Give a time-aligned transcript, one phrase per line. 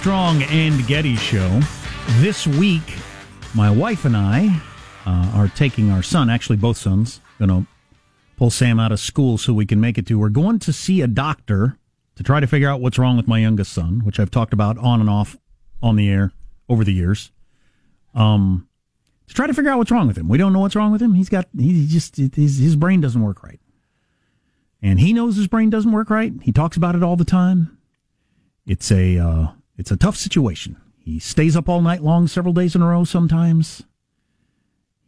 [0.00, 1.60] Armstrong and Getty show.
[2.20, 2.96] This week,
[3.54, 4.62] my wife and I
[5.04, 7.66] uh, are taking our son, actually both sons, going to
[8.38, 10.18] pull Sam out of school so we can make it to.
[10.18, 11.76] We're going to see a doctor
[12.16, 14.78] to try to figure out what's wrong with my youngest son, which I've talked about
[14.78, 15.36] on and off
[15.82, 16.32] on the air
[16.66, 17.30] over the years.
[18.14, 18.68] Um,
[19.26, 20.28] to try to figure out what's wrong with him.
[20.28, 21.12] We don't know what's wrong with him.
[21.12, 23.60] He's got he just his, his brain doesn't work right,
[24.80, 26.32] and he knows his brain doesn't work right.
[26.40, 27.76] He talks about it all the time.
[28.64, 29.48] It's a uh,
[29.80, 30.76] it's a tough situation.
[30.98, 33.04] He stays up all night long, several days in a row.
[33.04, 33.82] Sometimes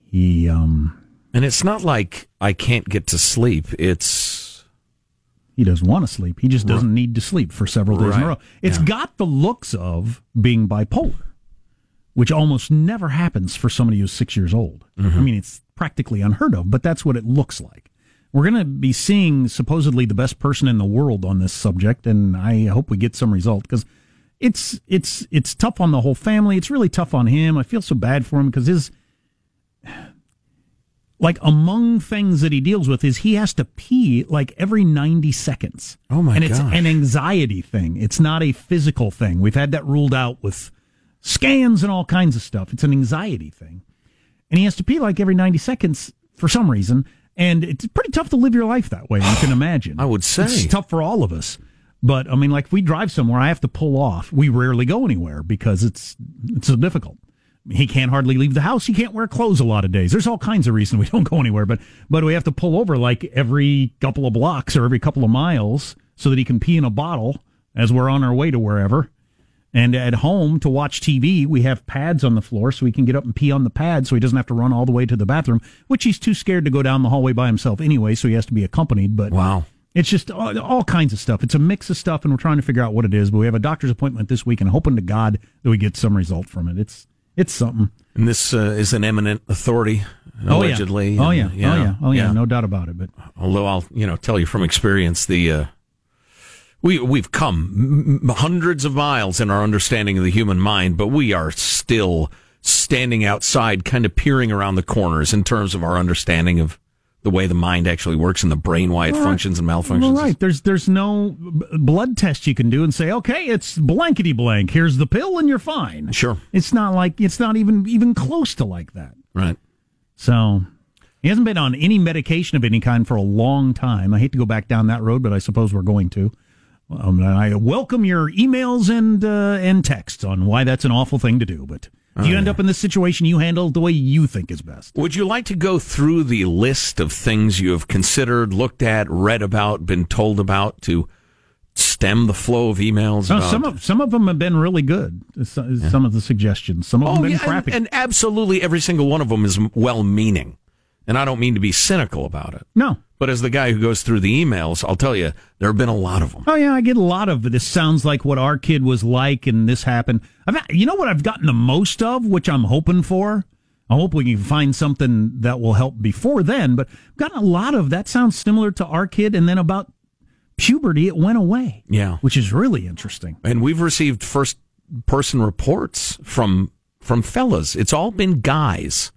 [0.04, 0.98] he um,
[1.34, 3.66] And it's not like I can't get to sleep.
[3.78, 4.64] It's
[5.54, 6.40] he doesn't want to sleep.
[6.40, 8.38] He just doesn't need to sleep for several days in a row.
[8.62, 8.84] It's Yeah.
[8.84, 11.22] got the looks of being bipolar,
[12.14, 14.86] which almost never happens for somebody who's six years old.
[14.98, 15.18] Mm-hmm.
[15.18, 17.90] I mean, it's practically unheard of, but that's what it looks like.
[18.32, 22.06] We're going to be seeing supposedly the best person in the world on this subject,
[22.06, 23.84] and I hope we get some result because
[24.42, 26.56] it's it's it's tough on the whole family.
[26.56, 27.56] It's really tough on him.
[27.56, 28.90] I feel so bad for him because his
[31.22, 35.30] like among things that he deals with is he has to pee like every 90
[35.30, 35.96] seconds.
[36.10, 36.36] Oh, my god.
[36.36, 36.74] And it's gosh.
[36.74, 37.96] an anxiety thing.
[37.96, 39.40] It's not a physical thing.
[39.40, 40.72] We've had that ruled out with
[41.20, 42.72] scans and all kinds of stuff.
[42.72, 43.82] It's an anxiety thing.
[44.50, 47.06] And he has to pee like every 90 seconds for some reason.
[47.36, 50.00] And it's pretty tough to live your life that way, you can imagine.
[50.00, 50.42] I would say.
[50.42, 51.56] It's tough for all of us.
[52.02, 54.32] But I mean, like if we drive somewhere, I have to pull off.
[54.32, 56.16] We rarely go anywhere because it's
[56.48, 57.16] it's so difficult.
[57.70, 58.86] He can't hardly leave the house.
[58.86, 60.10] He can't wear clothes a lot of days.
[60.10, 61.66] There's all kinds of reasons we don't go anywhere.
[61.66, 61.78] But
[62.10, 65.30] but we have to pull over like every couple of blocks or every couple of
[65.30, 67.42] miles so that he can pee in a bottle
[67.74, 69.10] as we're on our way to wherever.
[69.74, 73.06] And at home to watch TV, we have pads on the floor so he can
[73.06, 74.92] get up and pee on the pad so he doesn't have to run all the
[74.92, 77.80] way to the bathroom, which he's too scared to go down the hallway by himself
[77.80, 79.16] anyway, so he has to be accompanied.
[79.16, 79.64] But wow.
[79.94, 81.42] It's just all, all kinds of stuff.
[81.42, 83.30] It's a mix of stuff, and we're trying to figure out what it is.
[83.30, 85.96] But we have a doctor's appointment this week, and hoping to God that we get
[85.96, 86.78] some result from it.
[86.78, 87.90] It's it's something.
[88.14, 90.02] And this uh, is an eminent authority,
[90.46, 91.18] allegedly.
[91.18, 91.50] Oh yeah.
[91.50, 91.72] And, Oh yeah.
[91.72, 91.94] Oh yeah.
[92.02, 92.32] Oh yeah.
[92.32, 92.98] No doubt about it.
[92.98, 95.64] But Although I'll, you know, tell you from experience, the uh,
[96.82, 101.08] we we've come m- hundreds of miles in our understanding of the human mind, but
[101.08, 105.96] we are still standing outside, kind of peering around the corners in terms of our
[105.96, 106.78] understanding of
[107.22, 110.00] the way the mind actually works and the brain, why it functions and malfunctions.
[110.00, 110.38] Well, right.
[110.38, 111.36] There's there's no
[111.72, 114.70] blood test you can do and say, okay, it's blankety blank.
[114.70, 116.12] Here's the pill, and you're fine.
[116.12, 116.38] Sure.
[116.52, 119.14] It's not like it's not even even close to like that.
[119.34, 119.56] Right.
[120.16, 120.62] So
[121.22, 124.12] he hasn't been on any medication of any kind for a long time.
[124.12, 126.32] I hate to go back down that road, but I suppose we're going to.
[126.90, 131.38] Um, I welcome your emails and uh, and texts on why that's an awful thing
[131.38, 131.64] to do.
[131.66, 131.88] But
[132.22, 134.94] you end up in this situation, you handle the way you think is best.
[134.96, 139.08] Would you like to go through the list of things you have considered, looked at,
[139.08, 141.08] read about, been told about to
[141.74, 143.30] stem the flow of emails?
[143.30, 145.22] No, some of some of them have been really good.
[145.44, 146.86] Some, some of the suggestions.
[146.86, 147.72] Some of them Oh, have been yeah, and, crappy.
[147.72, 150.58] and absolutely every single one of them is well meaning.
[151.06, 152.66] And I don't mean to be cynical about it.
[152.74, 152.96] no.
[153.18, 155.88] But as the guy who goes through the emails, I'll tell you, there have been
[155.88, 156.42] a lot of them.
[156.48, 157.64] Oh yeah, I get a lot of this.
[157.64, 160.22] Sounds like what our kid was like, and this happened.
[160.44, 163.44] I've, you know what I've gotten the most of, which I'm hoping for.
[163.88, 166.74] I hope we can find something that will help before then.
[166.74, 168.08] But I've gotten a lot of that.
[168.08, 169.92] Sounds similar to our kid, and then about
[170.56, 171.84] puberty, it went away.
[171.88, 172.16] Yeah.
[172.22, 173.36] which is really interesting.
[173.44, 174.58] And we've received first
[175.06, 177.76] person reports from from fellas.
[177.76, 179.12] It's all been guys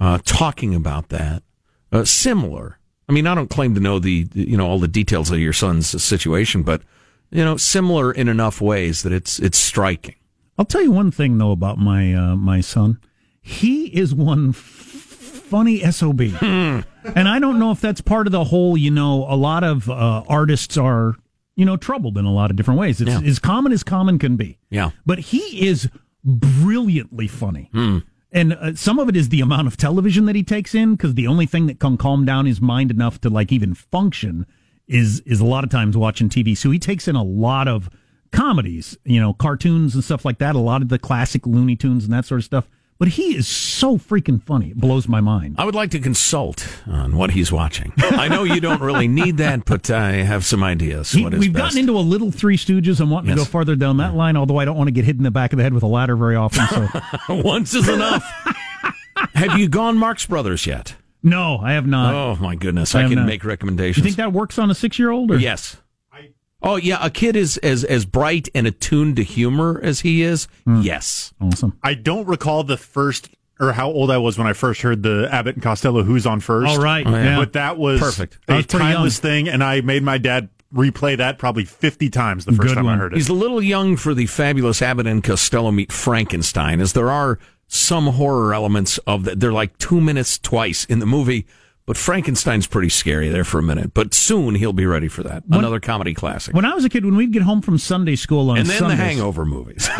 [0.00, 1.42] uh, talking about that.
[1.90, 2.78] Uh, similar.
[3.08, 5.52] I mean, I don't claim to know the you know all the details of your
[5.52, 6.82] son's situation, but
[7.30, 10.14] you know, similar in enough ways that it's it's striking.
[10.58, 12.98] I'll tell you one thing though about my uh, my son.
[13.40, 16.84] He is one f- funny sob, and
[17.16, 18.76] I don't know if that's part of the whole.
[18.76, 21.14] You know, a lot of uh, artists are
[21.56, 23.00] you know troubled in a lot of different ways.
[23.00, 23.20] It's Yeah.
[23.22, 24.58] as common as common can be.
[24.70, 24.90] Yeah.
[25.04, 25.88] but he is
[26.24, 27.70] brilliantly funny.
[28.32, 31.14] And uh, some of it is the amount of television that he takes in, because
[31.14, 34.46] the only thing that can calm down his mind enough to like even function
[34.88, 36.56] is is a lot of times watching TV.
[36.56, 37.90] So he takes in a lot of
[38.32, 40.54] comedies, you know, cartoons and stuff like that.
[40.54, 42.68] A lot of the classic Looney Tunes and that sort of stuff.
[43.02, 45.56] But he is so freaking funny; it blows my mind.
[45.58, 47.92] I would like to consult on what he's watching.
[47.98, 51.10] I know you don't really need that, but I have some ideas.
[51.10, 51.64] He- what is we've best.
[51.64, 53.00] gotten into a little Three Stooges.
[53.00, 55.16] I'm wanting to go farther down that line, although I don't want to get hit
[55.16, 56.64] in the back of the head with a ladder very often.
[56.68, 56.88] So
[57.42, 58.22] Once is enough.
[59.34, 60.94] have you gone Marx Brothers yet?
[61.24, 62.14] no, I have not.
[62.14, 62.94] Oh my goodness!
[62.94, 63.26] I I, can not.
[63.26, 63.96] make recommendations.
[63.96, 65.40] you think that works on a six year old?
[65.40, 65.76] Yes.
[66.62, 70.46] Oh yeah, a kid is as as bright and attuned to humor as he is.
[70.64, 70.82] Hmm.
[70.82, 71.32] Yes.
[71.40, 71.78] Awesome.
[71.82, 73.30] I don't recall the first
[73.60, 76.40] or how old I was when I first heard the Abbott and Costello "Who's on
[76.40, 76.68] First.
[76.68, 77.06] All right.
[77.06, 77.24] Oh, yeah.
[77.24, 77.36] yeah.
[77.36, 78.38] but that was Perfect.
[78.48, 78.92] A was pretty young.
[78.94, 82.74] timeless thing, and I made my dad replay that probably 50 times the first Good
[82.76, 82.94] time one.
[82.94, 83.16] I heard it.
[83.16, 87.38] He's a little young for the fabulous Abbott and Costello meet Frankenstein, as there are
[87.68, 89.38] some horror elements of that.
[89.40, 91.46] They're like two minutes twice in the movie,
[91.92, 93.92] but Frankenstein's pretty scary there for a minute.
[93.92, 95.42] But soon he'll be ready for that.
[95.50, 96.54] Another comedy classic.
[96.54, 98.78] When I was a kid, when we'd get home from Sunday school on and then
[98.78, 99.90] Sundays, the Hangover movies.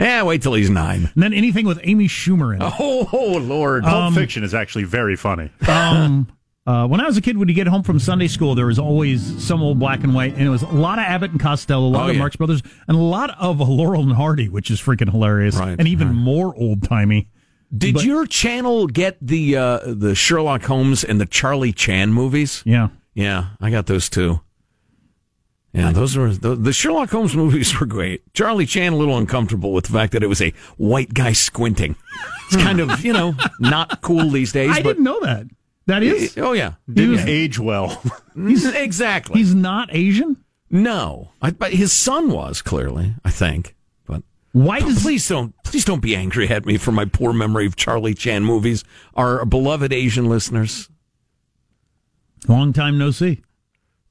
[0.00, 1.08] yeah, wait till he's nine.
[1.14, 2.72] and then anything with Amy Schumer in it.
[2.80, 3.84] Oh, oh Lord.
[3.84, 5.50] Pulp Fiction is actually very funny.
[5.68, 6.26] Um,
[6.66, 8.80] uh, when I was a kid, when you get home from Sunday school, there was
[8.80, 11.86] always some old black and white, and it was a lot of Abbott and Costello,
[11.86, 12.18] a lot Oh, of yeah.
[12.18, 15.86] Marx Brothers, and a lot of Laurel and Hardy, which is freaking hilarious, Right, and
[15.86, 16.16] even right.
[16.16, 17.28] more old timey.
[17.76, 22.62] Did but- your channel get the uh, the Sherlock Holmes and the Charlie Chan movies?
[22.64, 22.88] Yeah.
[23.14, 24.40] Yeah, I got those too.
[25.72, 28.22] Yeah, those were the, the Sherlock Holmes movies were great.
[28.32, 31.96] Charlie Chan a little uncomfortable with the fact that it was a white guy squinting.
[32.46, 34.70] It's kind of you know not cool these days.
[34.70, 35.46] I but didn't know that.
[35.86, 38.00] That is, oh yeah, Didn't was- age well.
[38.36, 39.38] exactly.
[39.38, 40.36] he's not Asian.
[40.70, 43.14] no, I, but his son was clearly.
[43.24, 43.73] I think, but
[44.54, 47.74] Why does please don't please don't be angry at me for my poor memory of
[47.74, 48.84] Charlie Chan movies.
[49.14, 50.88] Our beloved Asian listeners.
[52.46, 53.42] long time no see?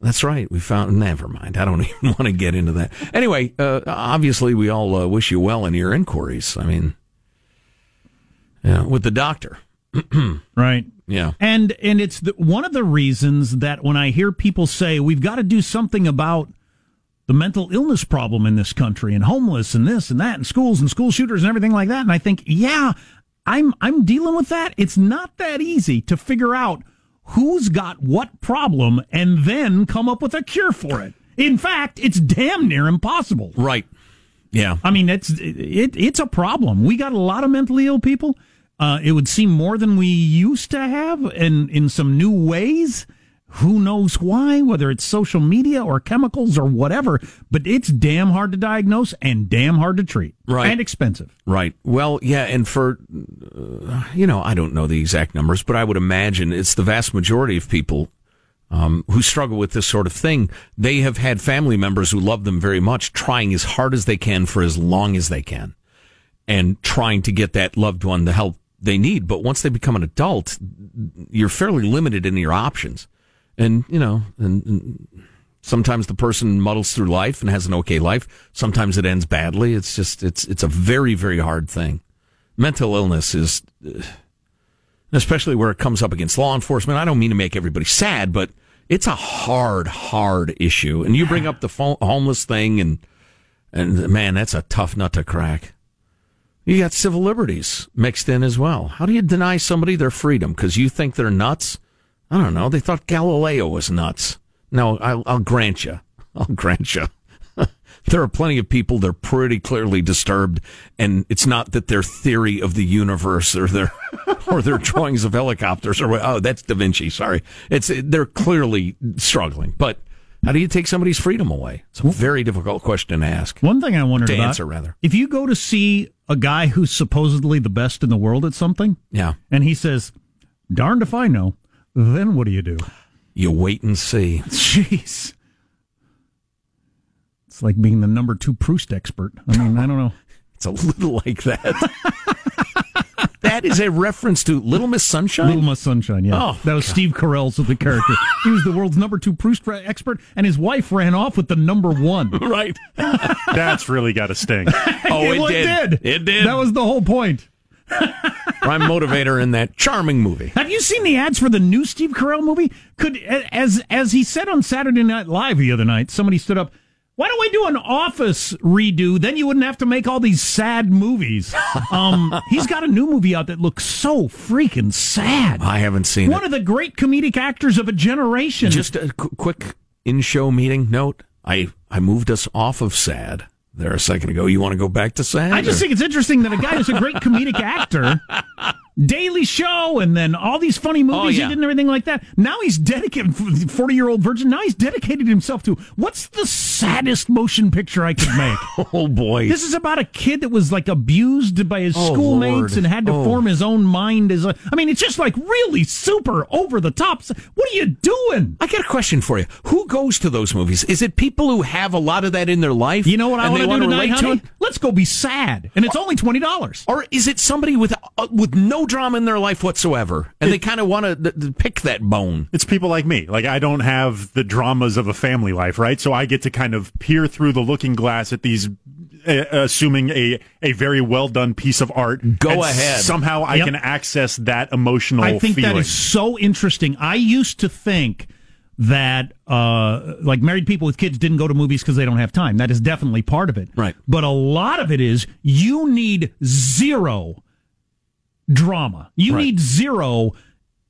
[0.02, 0.52] That's right.
[0.52, 1.00] We found.
[1.00, 1.56] Never mind.
[1.56, 2.92] I don't even want to get into that.
[3.14, 6.58] Anyway, uh, obviously, we all uh, wish you well in your inquiries.
[6.58, 6.96] I mean,
[8.66, 9.60] yeah, with the doctor.
[10.56, 10.86] Right.
[11.08, 11.32] Yeah.
[11.40, 15.22] And and it's the, one of the reasons that when I hear people say we've
[15.22, 16.50] got to do something about
[17.28, 20.80] the mental illness problem in this country and homeless and this and that and schools
[20.80, 22.94] and school shooters and everything like that and I think yeah
[23.46, 26.84] I'm I'm dealing with that it's not that easy to figure out
[27.28, 32.00] who's got what problem and then come up with a cure for it in fact
[32.00, 33.86] it's damn near impossible Right.
[34.54, 34.78] Yeah.
[34.84, 36.84] I mean, it's it, it's a problem.
[36.84, 38.38] We got a lot of mentally ill people.
[38.80, 43.08] Uh, it would seem more than we used to have, and in some new ways.
[43.58, 44.62] Who knows why?
[44.62, 47.20] Whether it's social media or chemicals or whatever,
[47.52, 50.72] but it's damn hard to diagnose and damn hard to treat, Right.
[50.72, 51.36] And expensive.
[51.46, 51.76] Right.
[51.84, 52.98] Well, yeah, and for
[53.56, 56.84] uh, you know, I don't know the exact numbers, but I would imagine it's the
[56.84, 58.10] vast majority of people
[58.72, 60.50] um, who struggle with this sort of thing.
[60.76, 64.18] They have had family members who love them very much, trying as hard as they
[64.18, 65.76] can for as long as they can,
[66.48, 69.28] and trying to get that loved one the help they need.
[69.28, 70.58] But once they become an adult,
[71.30, 73.08] you're fairly limited in your options,
[73.58, 75.08] and you know, and, and
[75.62, 78.50] sometimes the person muddles through life and has an okay life.
[78.54, 79.74] Sometimes it ends badly.
[79.74, 82.02] It's just it's it's a very very hard thing.
[82.56, 84.02] Mental illness is, uh,
[85.12, 87.00] especially where it comes up against law enforcement.
[87.00, 88.52] I don't mean to make everybody sad, but
[88.90, 91.04] it's a hard hard issue.
[91.04, 93.00] And you bring up the fo- homeless thing, and
[93.72, 95.74] and man, that's a tough nut to crack.
[96.66, 98.88] You got civil liberties mixed in as well.
[98.88, 101.78] How do you deny somebody their freedom because you think they're nuts?
[102.34, 102.68] I don't know.
[102.68, 104.40] They thought Galileo was nuts.
[104.72, 106.00] No, I'll, I'll grant you.
[106.36, 107.08] I'll grant you.
[108.06, 110.60] there are plenty of people that are pretty clearly disturbed,
[110.98, 113.94] and it's not that their theory of the universe or their
[114.48, 117.12] or their drawings of helicopters or oh, that's Da Vinci.
[117.12, 119.76] Sorry, it's they're clearly struggling.
[119.78, 120.00] But
[120.44, 121.84] how do you take somebody's freedom away?
[121.92, 123.60] It's a very difficult question to ask.
[123.60, 124.96] One thing I wondered To about, answer, rather.
[125.04, 128.56] if you go to see a guy who's supposedly the best in the world at
[128.56, 130.12] something, Yeah, and he says,
[130.74, 131.54] "Darned if I know,"
[131.96, 132.78] then what do you do?
[133.36, 134.44] you wait and see.
[134.48, 135.34] Jeez.
[137.48, 139.32] It's like being the number two Proust expert.
[139.48, 140.12] I mean, I don't know.
[140.56, 141.60] It's a little like that.
[143.42, 145.48] that is a reference to Little Miss Sunshine.
[145.48, 146.42] Little Miss Sunshine, yeah.
[146.42, 148.14] Oh, that was Steve Carell's of the character.
[148.46, 151.58] he was the world's number two Proust expert, and his wife ran off with the
[151.58, 152.30] number one.
[152.30, 152.78] right.
[152.96, 154.68] That's really got a sting.
[154.70, 156.00] Oh, it Well, did.
[156.02, 156.46] It did.
[156.48, 157.50] That was the whole point.
[158.62, 160.48] prime motivator in that charming movie.
[160.56, 162.72] Have you seen the ads for the new Steve Carell movie?
[162.98, 166.72] Could as as he said on Saturday Night Live the other night, somebody stood up.
[167.16, 169.22] Why don't we do an Office redo?
[169.22, 171.54] Then you wouldn't have to make all these sad movies.
[171.92, 175.62] Um, he's got a new movie out that looks so freaking sad.
[175.62, 176.34] I haven't seen it.
[176.34, 176.46] One it.
[176.46, 178.72] of the great comedic actors of a generation.
[178.72, 179.76] Just a qu- quick
[180.06, 181.22] in-show meeting note.
[181.46, 184.46] I I moved us off of sad there a second ago.
[184.46, 185.52] You want to go back to sad?
[185.52, 188.22] I just or- think it's interesting that a guy who's a great comedic actor,
[188.98, 191.44] Daily Show, and then all these funny movies Oh, yeah.
[191.44, 192.24] he did and everything like that.
[192.38, 193.36] Now he's dedicated,
[193.72, 194.50] forty year old virgin.
[194.50, 198.58] Now he's dedicated himself to what's the saddest motion picture I could make.
[198.94, 199.48] oh boy.
[199.48, 202.78] this is about a kid that was like abused by his Oh, schoolmates Lord.
[202.78, 203.24] and had to Oh.
[203.24, 204.56] form his own mind as a.
[204.72, 207.24] I mean, it's just like really super over the top.
[207.56, 208.58] What are you doing?
[208.60, 209.46] I got a question for you.
[209.68, 210.84] Who goes to those movies?
[210.86, 213.08] Is it people who have a lot of that in their life?
[213.08, 214.42] You know what I want to do tonight, relate to honey?
[214.60, 216.84] Let's go be sad, and it's only twenty dollars.
[216.88, 220.52] Or is it somebody with uh, with no no drama in their life whatsoever, and
[220.52, 222.50] they kind of want to pick that bone.
[222.52, 223.26] It's people like me.
[223.28, 226.00] Like I don't have the dramas of a family life, right?
[226.00, 228.70] So I get to kind of peer through the looking glass at these
[229.28, 232.40] uh, assuming a a very well done piece of art.
[232.40, 233.00] Go and ahead.
[233.02, 233.66] Somehow I Yep.
[233.66, 235.74] can access that emotional I think feeling.
[235.76, 236.96] that is so interesting.
[236.98, 238.28] I used to think
[238.78, 242.32] that uh, like married people with kids didn't go to movies because they don't have
[242.32, 242.58] time.
[242.58, 243.70] That is definitely part of it.
[243.76, 243.96] Right.
[244.08, 247.44] But a lot of it is you need zero
[248.52, 249.12] drama.
[249.16, 249.46] You Right.
[249.46, 250.32] need zero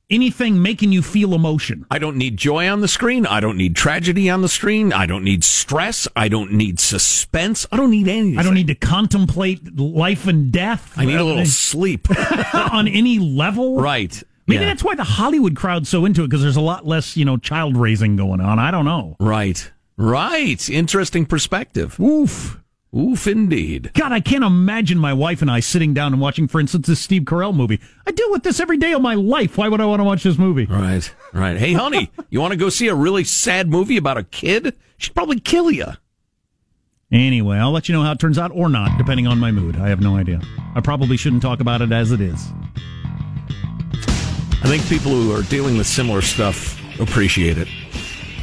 [0.09, 1.85] anything making you feel emotion.
[1.89, 3.25] I don't need joy on the screen.
[3.25, 4.93] I don't need tragedy on the screen.
[4.93, 6.07] I don't need stress.
[6.15, 7.65] I don't need suspense.
[7.71, 8.37] I don't need anything.
[8.37, 10.93] I don't need to contemplate life and death.
[10.97, 12.07] I need a little sleep.
[12.53, 13.81] on any level.
[13.81, 14.21] right.
[14.45, 14.67] Maybe Yeah.
[14.67, 17.37] that's why the Hollywood crowd's so into it because there's a lot less, you know,
[17.37, 18.59] child raising going on.
[18.59, 19.15] I don't know.
[19.19, 19.71] Right.
[19.95, 20.69] Right.
[20.69, 21.97] Interesting perspective.
[21.99, 22.59] Oof.
[22.95, 23.91] Oof, indeed.
[23.95, 26.99] God, I can't imagine my wife and I sitting down and watching, for instance, this
[26.99, 27.79] Steve Carell movie.
[28.05, 29.57] I deal with this every day of my life.
[29.57, 30.65] Why would I want to watch this movie?
[30.65, 31.11] Right.
[31.33, 31.57] Right.
[31.57, 34.75] Hey, honey, you want to go see a really sad movie about a kid?
[34.97, 35.87] She'd probably kill you.
[37.11, 39.75] Anyway, I'll let you know how it turns out or not, depending on my mood.
[39.77, 40.41] I have no idea.
[40.75, 42.51] I probably shouldn't talk about it as it is.
[44.63, 47.67] I think people who are dealing with similar stuff appreciate it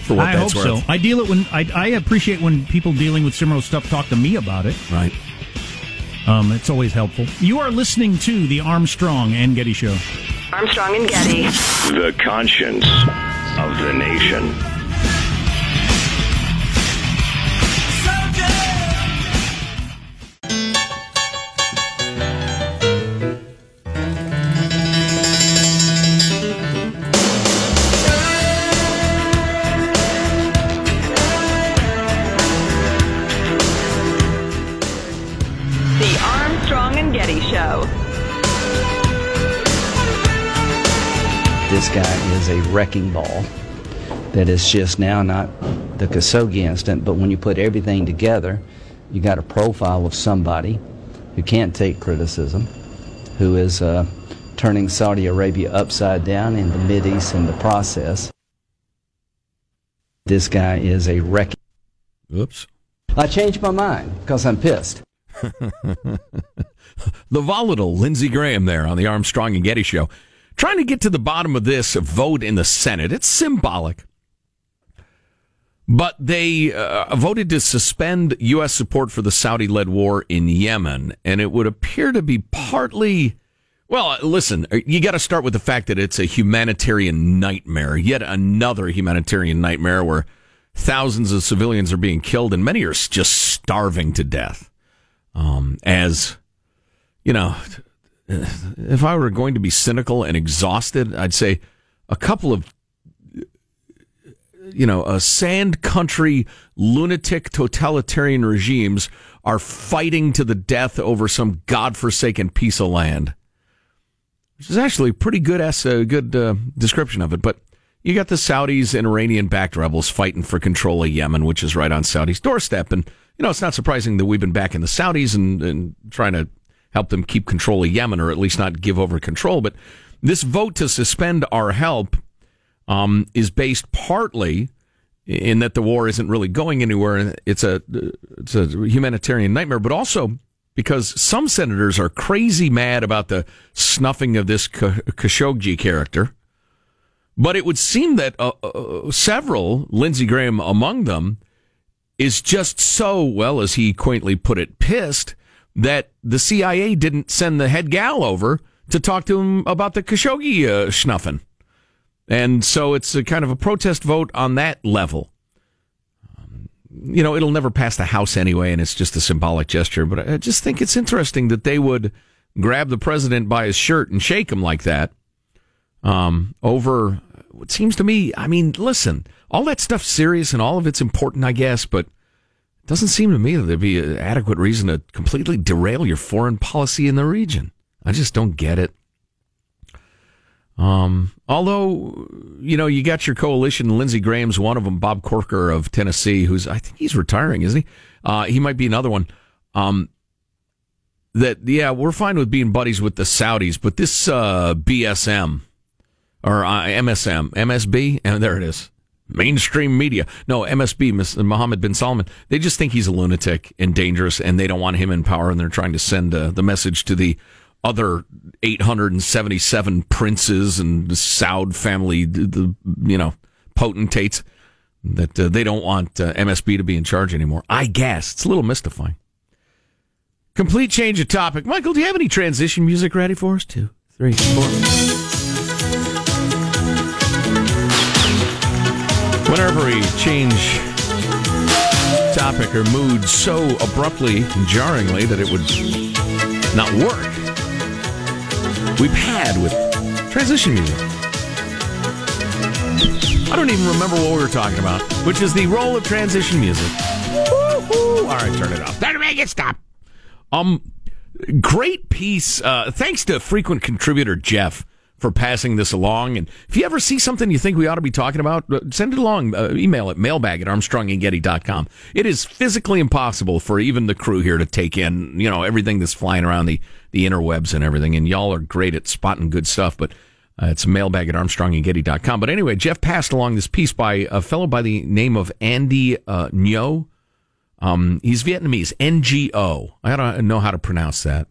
[0.00, 0.80] for what I hope that's so.
[0.88, 4.16] I deal it when I, I appreciate when people dealing with similar stuff talk to
[4.16, 4.76] me about it.
[4.90, 5.12] Right.
[6.26, 7.26] Um, it's always helpful.
[7.40, 9.96] You are listening to the Armstrong and Getty Show.
[10.52, 11.42] Armstrong and Getty.
[11.92, 12.84] The conscience
[13.58, 14.79] of the nation.
[42.50, 43.42] A wrecking ball
[44.32, 45.48] that is just now not
[45.98, 48.60] the Khashoggi incident, but when you put everything together,
[49.10, 50.78] you got a profile of somebody
[51.36, 52.62] who can't take criticism,
[53.38, 54.04] who is uh,
[54.56, 58.30] turning Saudi Arabia upside down in the Mid East in the process.
[60.26, 61.54] This guy is a wrecking.
[62.34, 62.66] Oops.
[63.16, 65.02] I changed my mind because I'm pissed.
[67.30, 70.08] The volatile Lindsey Graham there on the Armstrong and Getty show.
[70.56, 73.12] Trying to get to the bottom of this vote in the Senate.
[73.12, 74.04] It's symbolic.
[75.88, 78.72] But they uh, voted to suspend U.S.
[78.72, 81.14] support for the Saudi led war in Yemen.
[81.24, 83.36] And it would appear to be partly.
[83.88, 87.96] Well, listen, you got to start with the fact that it's a humanitarian nightmare.
[87.96, 90.26] Yet another humanitarian nightmare where
[90.74, 94.70] thousands of civilians are being killed and many are just starving to death.
[95.34, 96.36] Um, as
[97.24, 97.56] you know,
[98.76, 101.60] if I were going to be cynical and exhausted, I'd say
[102.08, 102.72] a couple of,
[104.72, 106.46] you know, a sand country
[106.76, 109.08] lunatic totalitarian regimes
[109.42, 113.34] are fighting to the death over some godforsaken piece of land.
[114.58, 117.42] Which is actually a pretty good, as a good uh, description of it.
[117.42, 117.58] But
[118.04, 121.74] you got the Saudis and Iranian backed rebels fighting for control of Yemen, which is
[121.74, 122.92] right on Saudi's doorstep.
[122.92, 123.04] And,
[123.38, 126.48] you know, it's not surprising that we've been backing the Saudis and, and trying to
[126.90, 129.60] help them keep control of Yemen or at least not give over control.
[129.60, 129.74] But
[130.22, 132.16] this vote to suspend our help
[132.88, 134.68] um, is based partly
[135.26, 137.16] in that the war isn't really going anywhere.
[137.16, 137.82] and It's a
[138.38, 140.38] it's a humanitarian nightmare, but also
[140.74, 146.34] because some senators are crazy mad about the snuffing of this Khashoggi character.
[147.36, 151.38] But it would seem that uh, uh, several, Lindsey Graham among them,
[152.18, 155.34] is just so well, as he quaintly put it, pissed
[155.76, 158.60] that the CIA didn't send the head gal over
[158.90, 161.40] to talk to him about the Khashoggi uh, snuffing.
[162.28, 165.30] And so it's a kind of a protest vote on that level.
[166.38, 170.06] Um, you know, it'll never pass the House anyway, and it's just a symbolic gesture.
[170.06, 172.12] But I just think it's interesting that they would
[172.58, 175.12] grab the president by his shirt and shake him like that
[176.02, 178.32] um, over what seems to me.
[178.36, 182.06] I mean, listen, all that stuff's serious and all of it's important, I guess, but
[182.90, 186.58] doesn't seem to me that there'd be an adequate reason to completely derail your foreign
[186.58, 187.70] policy in the region.
[188.04, 188.92] I just don't get it.
[190.76, 192.26] Um, although,
[192.58, 196.46] you know, you got your coalition, Lindsey Graham's one of them, Bob Corker of Tennessee,
[196.46, 197.86] who's, I think he's retiring, isn't he?
[198.24, 199.28] Uh, he might be another one.
[199.72, 200.08] Um,
[201.34, 205.60] that, yeah, we're fine with being buddies with the Saudis, but this, uh, BSM
[206.42, 208.90] or uh, MSM, MSB, and there it is.
[209.32, 210.26] Mainstream media.
[210.46, 212.26] No, MSB, Mohammed bin Salman.
[212.48, 215.50] They just think he's a lunatic and dangerous, and they don't want him in power,
[215.50, 217.36] and they're trying to send uh, the message to the
[217.82, 218.24] other
[218.62, 223.34] 877 princes and the Saud family, the, the you know
[223.74, 224.42] potentates
[225.02, 227.62] that uh, they don't want uh, MSB to be in charge anymore.
[227.70, 229.16] I guess it's a little mystifying.
[230.54, 231.64] Complete change of topic.
[231.64, 233.64] Michael, do you have any transition music ready for us?
[233.64, 235.29] Two, three, four.
[239.50, 240.78] Whenever we change
[242.36, 245.66] topic or mood so abruptly and jarringly that it would
[246.76, 247.26] not work,
[249.00, 249.72] we pad with
[250.30, 250.96] transition music.
[253.50, 256.60] I don't even remember what we were talking about, which is the role of transition
[256.60, 256.86] music.
[257.32, 258.26] Woo-hoo.
[258.28, 259.00] All right, turn it off.
[259.00, 259.76] Don't make it stop.
[260.52, 260.92] Um,
[261.60, 262.62] great piece.
[262.62, 264.86] Uh, thanks to frequent contributor Jeff
[265.20, 266.38] for passing this along.
[266.38, 268.80] And if you ever see something you think we ought to be talking about, uh,
[268.90, 269.54] send it along.
[269.54, 271.88] Uh, email it mailbag at armstrongandgetty.com.
[272.14, 275.98] It is physically impossible for even the crew here to take in, you know, everything
[275.98, 276.80] that's flying around the,
[277.12, 278.16] the interwebs and everything.
[278.16, 280.12] And y'all are great at spotting good stuff, but
[280.60, 282.40] uh, it's mailbag at armstrongandgetty.com.
[282.40, 286.16] But anyway, Jeff passed along this piece by a fellow by the name of Andy
[286.26, 287.06] uh, Ngo.
[287.78, 289.92] Um, he's Vietnamese, NGO.
[290.04, 291.46] I don't know how to pronounce that.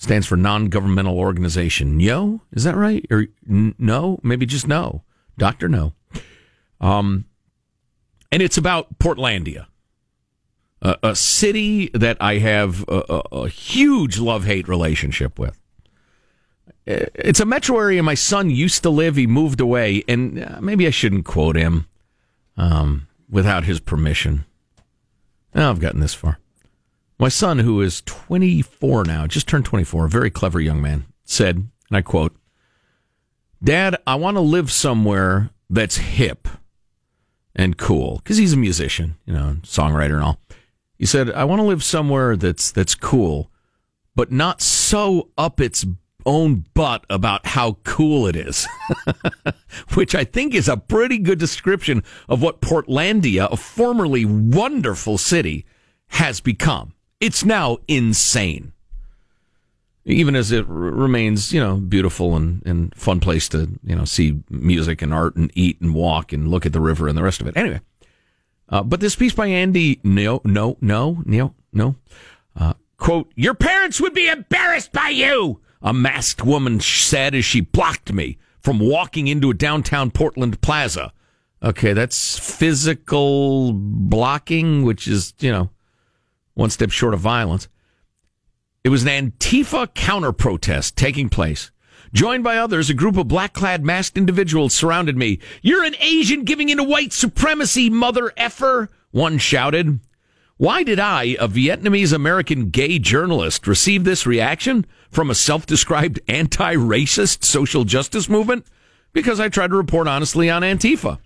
[0.00, 2.00] Stands for non-governmental organization.
[2.00, 3.04] Yo, is that right?
[3.10, 4.18] Or n- no?
[4.22, 5.02] Maybe just no.
[5.36, 5.92] Doctor No.
[6.80, 7.26] Um,
[8.32, 9.66] and it's about Portlandia,
[10.80, 15.60] a, a city that I have a, a, a huge love-hate relationship with.
[16.86, 19.16] It's a metro area my son used to live.
[19.16, 21.86] He moved away, and uh, maybe I shouldn't quote him
[22.56, 24.46] um, without his permission.
[25.54, 26.38] Oh, I've gotten this far.
[27.20, 31.56] My son, who is 24 now, just turned 24, a very clever young man, said,
[31.56, 32.34] and I quote,
[33.62, 36.48] Dad, I want to live somewhere that's hip
[37.54, 40.40] and cool, because he's a musician, you know, songwriter and all.
[40.96, 43.50] He said, I want to live somewhere that's that's cool,
[44.16, 45.84] but not so up its
[46.24, 48.66] own butt about how cool it is,
[49.92, 55.66] which I think is a pretty good description of what Portlandia, a formerly wonderful city,
[56.08, 56.94] has become.
[57.20, 58.72] It's now insane.
[60.06, 64.06] Even as it r- remains, you know, beautiful and, and fun place to, you know,
[64.06, 67.22] see music and art and eat and walk and look at the river and the
[67.22, 67.56] rest of it.
[67.56, 67.80] Anyway,
[68.70, 71.96] uh, but this piece by Andy, no, no, no, no, no,
[72.56, 77.60] uh, quote, your parents would be embarrassed by you a masked woman said as she
[77.60, 81.12] blocked me from walking into a downtown Portland plaza.
[81.62, 85.70] Okay, that's physical blocking, which is, you know,
[86.60, 87.68] one step short of violence.
[88.84, 91.70] It was an Antifa counter protest taking place.
[92.12, 95.38] Joined by others, a group of black clad masked individuals surrounded me.
[95.62, 100.00] You're an Asian giving into white supremacy, mother effer, one shouted.
[100.58, 106.20] Why did I, a Vietnamese American gay journalist, receive this reaction from a self described
[106.28, 108.66] anti racist social justice movement?
[109.14, 111.20] Because I tried to report honestly on Antifa,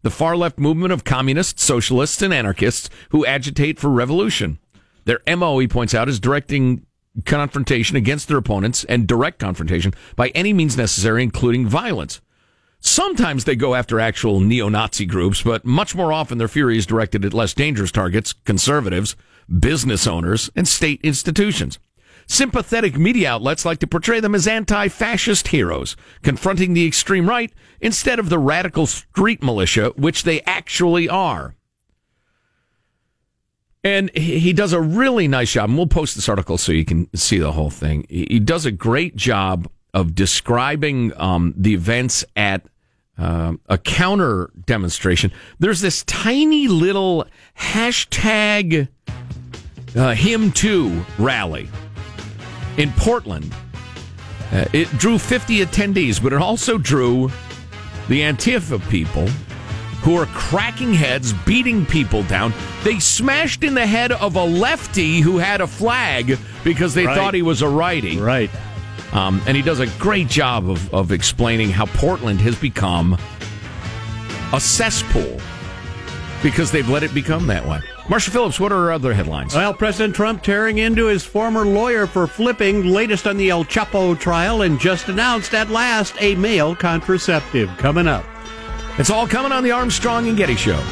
[0.00, 4.58] the far left movement of communists, socialists, and anarchists who agitate for revolution.
[5.08, 6.84] Their MO, he points out, is directing
[7.24, 12.20] confrontation against their opponents and direct confrontation by any means necessary, including violence.
[12.80, 16.84] Sometimes they go after actual neo Nazi groups, but much more often their fury is
[16.84, 19.16] directed at less dangerous targets conservatives,
[19.58, 21.78] business owners, and state institutions.
[22.26, 27.50] Sympathetic media outlets like to portray them as anti fascist heroes, confronting the extreme right
[27.80, 31.54] instead of the radical street militia, which they actually are.
[33.84, 37.08] And he does a really nice job, and we'll post this article so you can
[37.14, 38.06] see the whole thing.
[38.08, 42.66] He does a great job of describing um, the events at
[43.16, 45.32] uh, a counter demonstration.
[45.58, 47.26] There's this tiny little
[47.58, 48.88] hashtag
[49.96, 51.68] uh, him too rally
[52.76, 53.52] in Portland.
[54.52, 57.30] Uh, it drew 50 attendees, but it also drew
[58.08, 59.28] the Antifa people
[60.08, 62.50] who are cracking heads, beating people down.
[62.82, 67.14] They smashed in the head of a lefty who had a flag because they Right.
[67.14, 68.16] thought he was a righty.
[68.18, 68.48] Right.
[69.12, 73.18] Um, and he does a great job of, of explaining how Portland has become
[74.54, 75.38] a cesspool
[76.42, 77.80] because they've let it become that way.
[78.08, 79.54] Marshall Phillips, what are our other headlines?
[79.54, 84.18] Well, President Trump tearing into his former lawyer for flipping, latest on the El Chapo
[84.18, 88.24] trial, and just announced at last a male contraceptive coming up.
[88.98, 90.82] It's all coming on the Armstrong and Getty Show.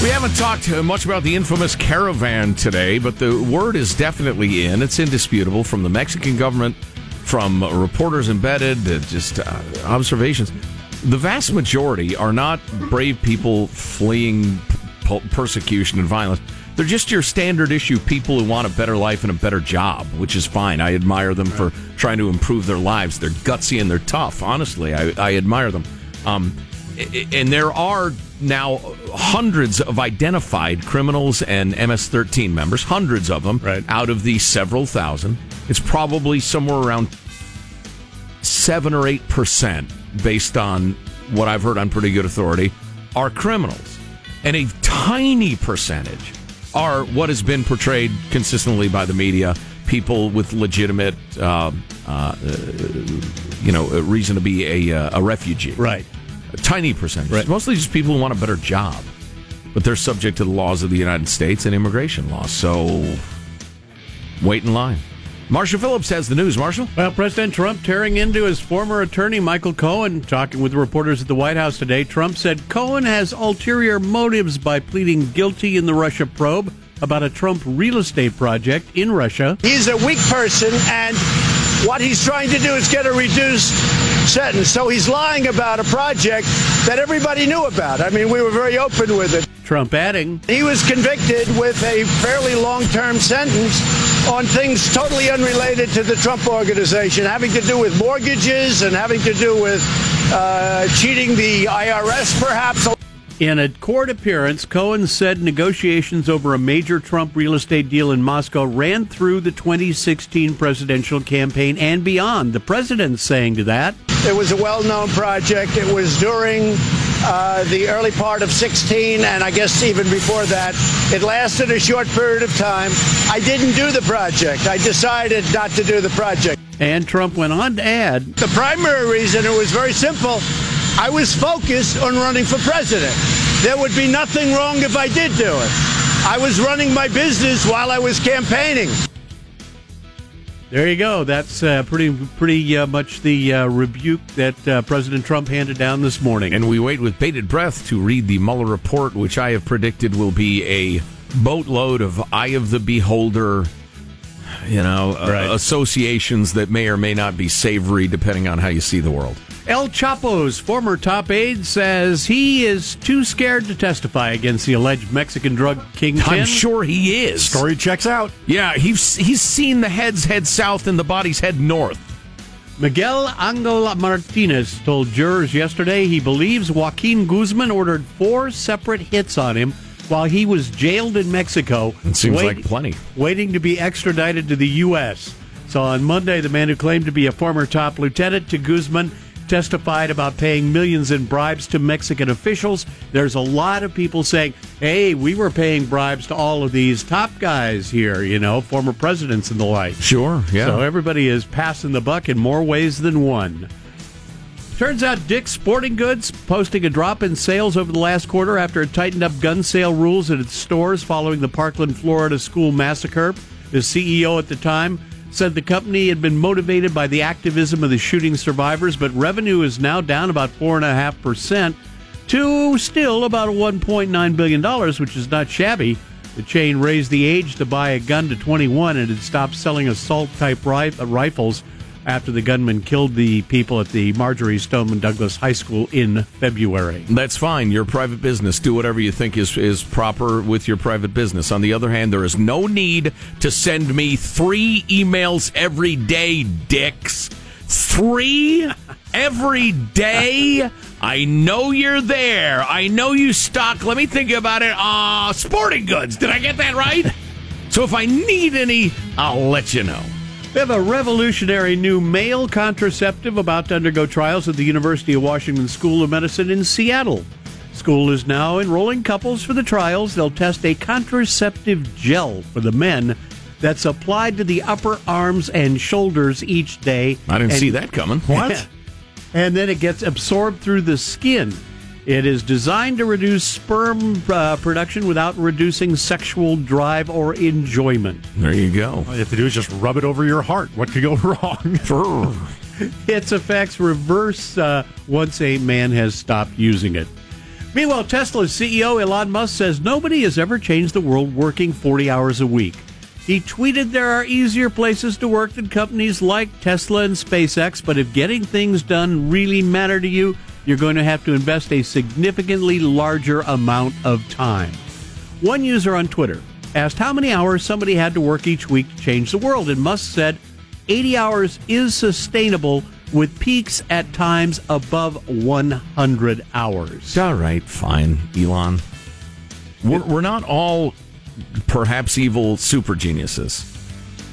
[0.00, 4.66] We haven't talked uh, much about the infamous caravan today, but the word is definitely
[4.66, 4.80] in.
[4.80, 10.52] It's indisputable from the Mexican government, from reporters embedded, uh, just uh, observations.
[11.04, 14.58] the vast majority are not brave people fleeing
[15.04, 16.40] p- persecution and violence.
[16.78, 20.06] They're just your standard issue people who want a better life and a better job,
[20.12, 20.80] which is fine.
[20.80, 23.18] I admire them for trying to improve their lives.
[23.18, 24.44] They're gutsy and they're tough.
[24.44, 25.82] Honestly, I, I admire them.
[26.24, 26.56] Um,
[27.32, 28.76] and there are now
[29.12, 33.82] hundreds of identified criminals and MS-13 members, hundreds of them, right.
[33.88, 35.36] out of the several thousand.
[35.68, 37.08] It's probably somewhere around
[38.42, 39.90] seven or eight percent,
[40.22, 40.92] based on
[41.32, 42.70] what I've heard on pretty good authority,
[43.16, 43.98] are criminals,
[44.44, 46.37] and a tiny percentage
[46.78, 49.54] are what has been portrayed consistently by the media.
[49.86, 51.72] People with legitimate, uh,
[52.06, 52.36] uh,
[53.62, 55.72] you know, reason to be a, a refugee.
[55.72, 56.06] Right.
[56.52, 57.32] A tiny percentage.
[57.32, 57.48] Right.
[57.48, 59.02] Mostly just people who want a better job.
[59.74, 62.50] But they're subject to the laws of the United States and immigration laws.
[62.50, 63.16] So
[64.42, 64.98] wait in line.
[65.50, 66.58] Marshall Phillips has the news.
[66.58, 66.88] Marshall?
[66.94, 71.34] Well, President Trump tearing into his former attorney, Michael Cohen, talking with reporters at the
[71.34, 72.04] White House today.
[72.04, 77.30] Trump said Cohen has ulterior motives by pleading guilty in the Russia probe about a
[77.30, 79.56] Trump real estate project in Russia.
[79.62, 81.16] He's a weak person, and
[81.86, 83.72] what he's trying to do is get a reduced
[84.28, 84.68] sentence.
[84.68, 86.46] So he's lying about a project
[86.86, 88.02] that everybody knew about.
[88.02, 89.48] I mean, we were very open with it.
[89.64, 93.80] Trump adding, He was convicted with a fairly long term sentence
[94.26, 99.20] on things totally unrelated to the Trump organization, having to do with mortgages and having
[99.20, 99.82] to do with
[100.32, 102.88] uh, cheating the IRS, perhaps.
[103.40, 108.20] In a court appearance, Cohen said negotiations over a major Trump real estate deal in
[108.20, 112.52] Moscow ran through the 2016 presidential campaign and beyond.
[112.52, 113.94] The president's saying to that.
[114.26, 115.76] It was a well known project.
[115.76, 116.76] It was during
[117.24, 120.74] uh, the early part of 16, and I guess even before that.
[121.12, 122.90] It lasted a short period of time.
[123.30, 124.66] I didn't do the project.
[124.66, 126.60] I decided not to do the project.
[126.80, 130.38] And Trump went on to add The primary reason, it was very simple.
[130.98, 133.14] I was focused on running for president.
[133.62, 135.70] There would be nothing wrong if I did do it.
[136.26, 138.88] I was running my business while I was campaigning.
[140.70, 141.24] There you go.
[141.24, 146.02] That's uh, pretty pretty uh, much the uh, rebuke that uh, President Trump handed down
[146.02, 146.52] this morning.
[146.52, 150.14] And we wait with bated breath to read the Mueller report, which I have predicted
[150.14, 151.02] will be a
[151.42, 153.64] boatload of eye of the beholder,
[154.66, 158.80] you know, uh, associations that may or may not be savory depending on how you
[158.80, 159.36] see the world.
[159.66, 165.12] El Chapo's former top aide says he is too scared to testify against the alleged
[165.12, 166.24] Mexican drug kingpin.
[166.26, 167.44] I'm sure he is.
[167.44, 168.30] Story checks out.
[168.46, 171.98] Yeah, he's he's seen the heads head south and the bodies head north.
[172.80, 179.56] Miguel Angel Martinez told jurors yesterday he believes Joaquin Guzman ordered four separate hits on
[179.56, 179.74] him
[180.08, 181.94] while he was jailed in Mexico.
[182.04, 182.94] It seems like plenty.
[183.16, 185.34] Waiting to be extradited to the U.S.
[185.68, 189.10] So on Monday, the man who claimed to be a former top lieutenant to Guzman
[189.48, 192.86] testified about paying millions in bribes to Mexican officials.
[193.12, 197.02] There's a lot of people saying, hey, we were paying bribes to all of these
[197.02, 199.94] top guys here, you know, former presidents and the like.
[199.94, 200.66] Sure, yeah.
[200.66, 203.68] So everybody is passing the buck in more ways than one.
[204.78, 208.80] Turns out Dick's Sporting Goods posting a drop in sales over the last quarter after
[208.80, 213.34] it tightened up gun sale rules at its stores following the Parkland, Florida school massacre.
[213.72, 215.00] The CEO at the time
[215.32, 219.62] said the company had been motivated by the activism of the shooting survivors, but revenue
[219.62, 221.74] is now down about 4.5%
[222.28, 224.62] to still about $1.9 billion,
[225.00, 225.98] which is not shabby.
[226.36, 229.88] The chain raised the age to buy a gun to 21 and had stopped selling
[229.88, 231.64] assault type rifles
[232.08, 237.04] after the gunman killed the people at the Marjory Stoneman Douglas High School in February.
[237.10, 237.70] That's fine.
[237.70, 238.58] Your private business.
[238.58, 241.52] Do whatever you think is, is proper with your private business.
[241.52, 246.44] On the other hand, there is no need to send me three emails every day,
[246.44, 247.28] dicks.
[247.28, 248.72] Three
[249.12, 250.70] every day?
[251.02, 252.62] I know you're there.
[252.62, 256.16] I know you stock, let me think about it, uh, sporting goods.
[256.16, 257.06] Did I get that right?
[257.70, 260.02] So if I need any, I'll let you know.
[260.54, 265.22] We have a revolutionary new male contraceptive about to undergo trials at the University of
[265.22, 267.24] Washington School of Medicine in Seattle.
[267.74, 270.14] School is now enrolling couples for the trials.
[270.14, 273.16] They'll test a contraceptive gel for the men
[273.60, 277.18] that's applied to the upper arms and shoulders each day.
[277.28, 278.20] I didn't And- see that coming.
[278.20, 278.66] What?
[279.34, 281.52] and then it gets absorbed through the skin.
[282.08, 288.26] It is designed to reduce sperm uh, production without reducing sexual drive or enjoyment.
[288.38, 289.04] There you go.
[289.06, 290.70] All you have to do is just rub it over your heart.
[290.74, 291.58] What could go wrong?
[293.06, 297.06] its effects reverse uh, once a man has stopped using it.
[297.74, 302.40] Meanwhile, Tesla's CEO Elon Musk says nobody has ever changed the world working 40 hours
[302.40, 302.76] a week.
[303.26, 307.98] He tweeted there are easier places to work than companies like Tesla and SpaceX, but
[307.98, 310.38] if getting things done really matter to you,
[310.68, 314.70] you're going to have to invest a significantly larger amount of time.
[315.40, 316.42] One user on Twitter
[316.74, 319.80] asked how many hours somebody had to work each week to change the world, and
[319.80, 320.36] Musk said
[320.88, 322.82] 80 hours is sustainable
[323.14, 327.16] with peaks at times above 100 hours.
[327.16, 328.80] All right, fine, Elon.
[329.82, 330.92] We're, we're not all
[331.66, 333.74] perhaps evil super geniuses.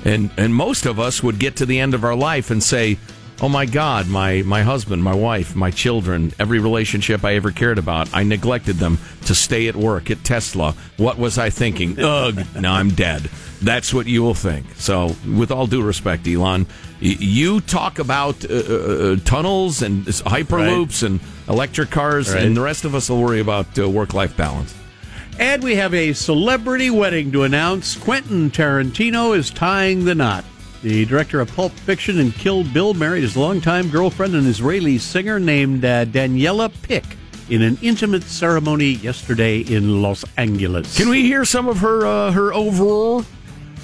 [0.04, 3.00] And and most of us would get to the end of our life and say,
[3.42, 7.78] "Oh my god, my my husband, my wife, my children, every relationship I ever cared
[7.78, 10.74] about, I neglected them to stay at work at Tesla.
[10.98, 12.00] What was I thinking?
[12.00, 13.30] Ugh, now I'm dead."
[13.62, 14.66] That's what you will think.
[14.76, 16.68] So, with all due respect, Elon,
[17.00, 22.44] you talk about uh, uh, tunnels and hyperloops and electric cars, Right.
[22.44, 24.76] and the rest of us will worry about uh, work life balance.
[25.40, 27.96] And we have a celebrity wedding to announce.
[27.98, 30.46] Quentin Tarantino is tying the knot.
[30.86, 35.40] The director of Pulp Fiction and Kill Bill married his longtime girlfriend, an Israeli singer
[35.40, 37.04] named uh, Daniella Pick,
[37.50, 40.96] in an intimate ceremony yesterday in Los Angeles.
[40.96, 43.26] Can we hear some of her uh, her overall?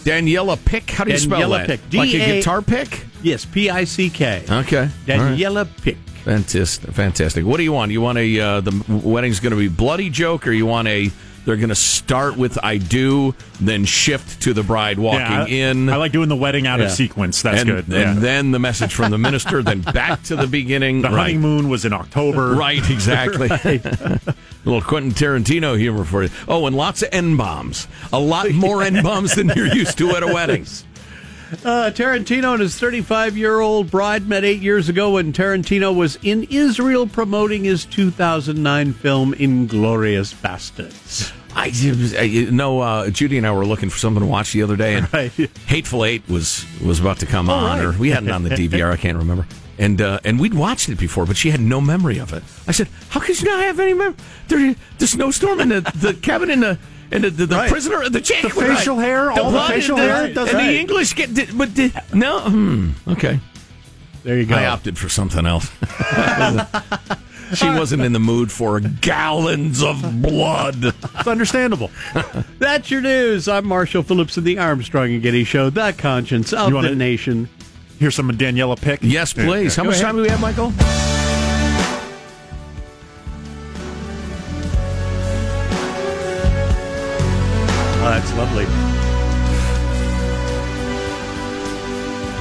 [0.04, 0.92] Daniella Pick.
[0.92, 1.80] How do you spell Daniella that?
[1.90, 1.94] Pick.
[1.96, 3.04] Like a guitar pick?
[3.24, 4.44] Yes, P I C K.
[4.48, 4.78] Okay.
[4.78, 4.92] All right.
[5.08, 5.98] Daniella Pick.
[6.24, 6.92] Fantastic.
[6.92, 7.44] Fantastic.
[7.44, 7.92] What do you want?
[7.92, 11.10] You want a uh, the wedding's going to be bloody joke, or you want a
[11.46, 15.48] they're going to start with "I do," then shift to the bride walking Yeah, I-
[15.48, 15.90] in.
[15.90, 16.86] I like doing the wedding out Yeah.
[16.86, 17.42] of sequence.
[17.42, 17.86] That's and, good.
[17.86, 18.14] And yeah.
[18.14, 21.02] then the message from the minister, then back to the beginning.
[21.02, 21.34] the right.
[21.34, 22.54] honeymoon was in October.
[22.54, 23.48] Right, exactly.
[23.64, 24.20] a
[24.66, 26.30] little Quentin Tarantino humor for you.
[26.48, 27.88] Oh, and lots of N bombs.
[28.14, 30.66] A lot more N bombs than you're used to at a wedding.
[31.52, 36.18] Uh, Tarantino and his 35 year old bride met eight years ago when Tarantino was
[36.24, 41.34] in Israel promoting his 2009 film Inglourious Basterds.
[41.54, 41.66] I,
[42.18, 44.78] I you know, uh, Judy and I were looking for something to watch the other
[44.78, 45.32] day, and Right.
[45.68, 47.86] Hateful Eight was was about to come Oh, on, right.
[47.86, 48.90] or we had it on the DVR.
[48.92, 49.46] I can't remember.
[49.78, 52.44] And uh, and we'd watched it before, but she had no memory of it.
[52.68, 54.16] I said, "How could you not have any memory?
[54.48, 56.78] There, the snowstorm in the, the cabin in the."
[57.12, 57.70] And the, the, the Right.
[57.70, 60.54] prisoner, the chick, The facial hair, all the facial and hair, it and that.
[60.54, 63.40] the English get, did, but did, no, hmm, okay.
[64.24, 64.56] There you go.
[64.56, 65.70] I opted for something else.
[67.56, 70.76] she wasn't in the mood for gallons of blood.
[70.84, 71.90] It's understandable.
[72.60, 73.48] That's your news.
[73.48, 77.50] I'm Marshall Phillips of the Armstrong and Getty Show, the conscience of You the nation.
[78.00, 79.00] Here's some Daniella Pick.
[79.02, 79.76] Yes, please.
[79.76, 80.72] How much time do we have, Michael?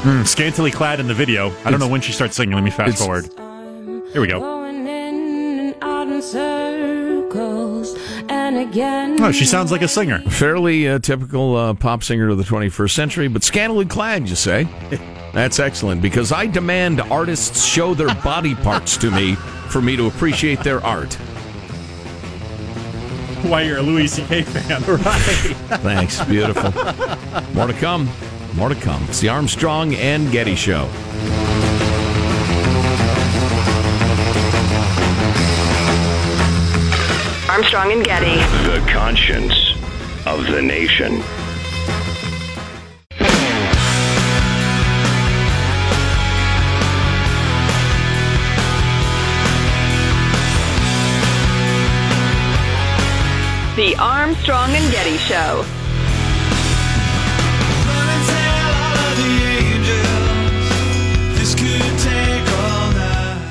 [0.03, 1.53] Mm, scantily clad in the video.
[1.65, 2.55] I don't know when she starts singing.
[2.55, 3.27] Let me fast forward.
[4.13, 4.65] Here we go.
[4.65, 7.97] In and out in circles,
[8.31, 9.21] and again.
[9.23, 10.21] Oh, she sounds like a singer.
[10.23, 14.67] Fairly uh, typical uh, pop singer of the 21st century, but scantily clad, you say?
[15.35, 19.35] That's excellent because I demand artists show their body parts to me
[19.69, 21.15] for me to appreciate their art.
[23.45, 24.43] Why you're a Louis C.K.
[24.43, 24.83] fan?
[24.87, 25.01] Right.
[25.83, 26.25] Thanks.
[26.25, 26.73] Beautiful.
[27.55, 28.09] More to come.
[28.55, 29.05] More to come.
[29.05, 30.89] It's the Armstrong and Getty Show.
[37.49, 38.37] Armstrong and Getty.
[38.67, 39.75] The conscience
[40.27, 41.23] of the nation.
[53.77, 55.80] The Armstrong and Getty Show.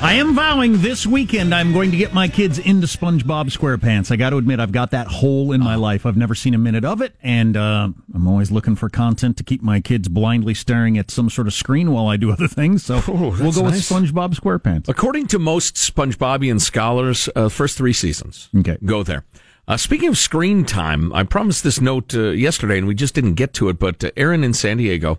[0.02, 4.10] I am vowing this weekend I'm going to get my kids into SpongeBob SquarePants.
[4.10, 6.06] I got to admit, I've got that hole in my life.
[6.06, 9.44] I've never seen a minute of it, and uh, I'm always looking for content to
[9.44, 12.82] keep my kids blindly staring at some sort of screen while I do other things.
[12.82, 13.90] So we'll go nice.
[13.90, 14.88] with SpongeBob SquarePants.
[14.88, 18.48] According to most SpongeBobian scholars, uh, first three seasons.
[18.56, 18.78] Okay.
[18.82, 19.26] Go there.
[19.68, 23.34] Uh, speaking of screen time, I promised this note uh, yesterday, and we just didn't
[23.34, 23.78] get to it.
[23.78, 25.18] But uh, Aaron in San Diego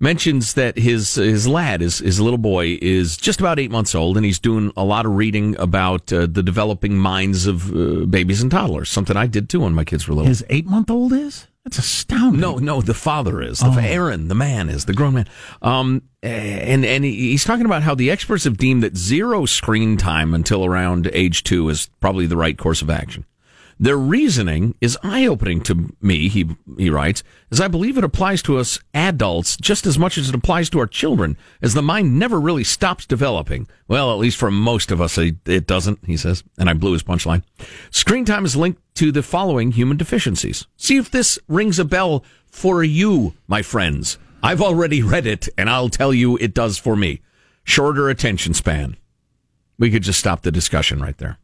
[0.00, 4.16] mentions that his his lad, his his little boy, is just about eight months old,
[4.16, 8.42] and he's doing a lot of reading about uh, the developing minds of uh, babies
[8.42, 8.88] and toddlers.
[8.88, 10.28] Something I did too when my kids were little.
[10.28, 11.46] His eight month old is?
[11.64, 12.40] That's astounding.
[12.40, 13.58] No, no, the father is.
[13.58, 13.78] The Oh.
[13.78, 15.26] Aaron, the man is the grown man.
[15.60, 20.32] Um, and and he's talking about how the experts have deemed that zero screen time
[20.32, 23.26] until around age two is probably the right course of action.
[23.82, 28.42] Their reasoning is eye opening to me, he, he writes, as I believe it applies
[28.42, 32.18] to us adults just as much as it applies to our children, as the mind
[32.18, 33.66] never really stops developing.
[33.88, 36.92] Well, at least for most of us, it it doesn't, he says, and I blew
[36.92, 37.42] his punchline.
[37.90, 40.66] Screen time is linked to the following human deficiencies.
[40.76, 44.18] See if this rings a bell for you, my friends.
[44.42, 47.22] I've already read it, and I'll tell you it does for me.
[47.64, 48.98] Shorter attention span.
[49.78, 51.38] We could just stop the discussion right there.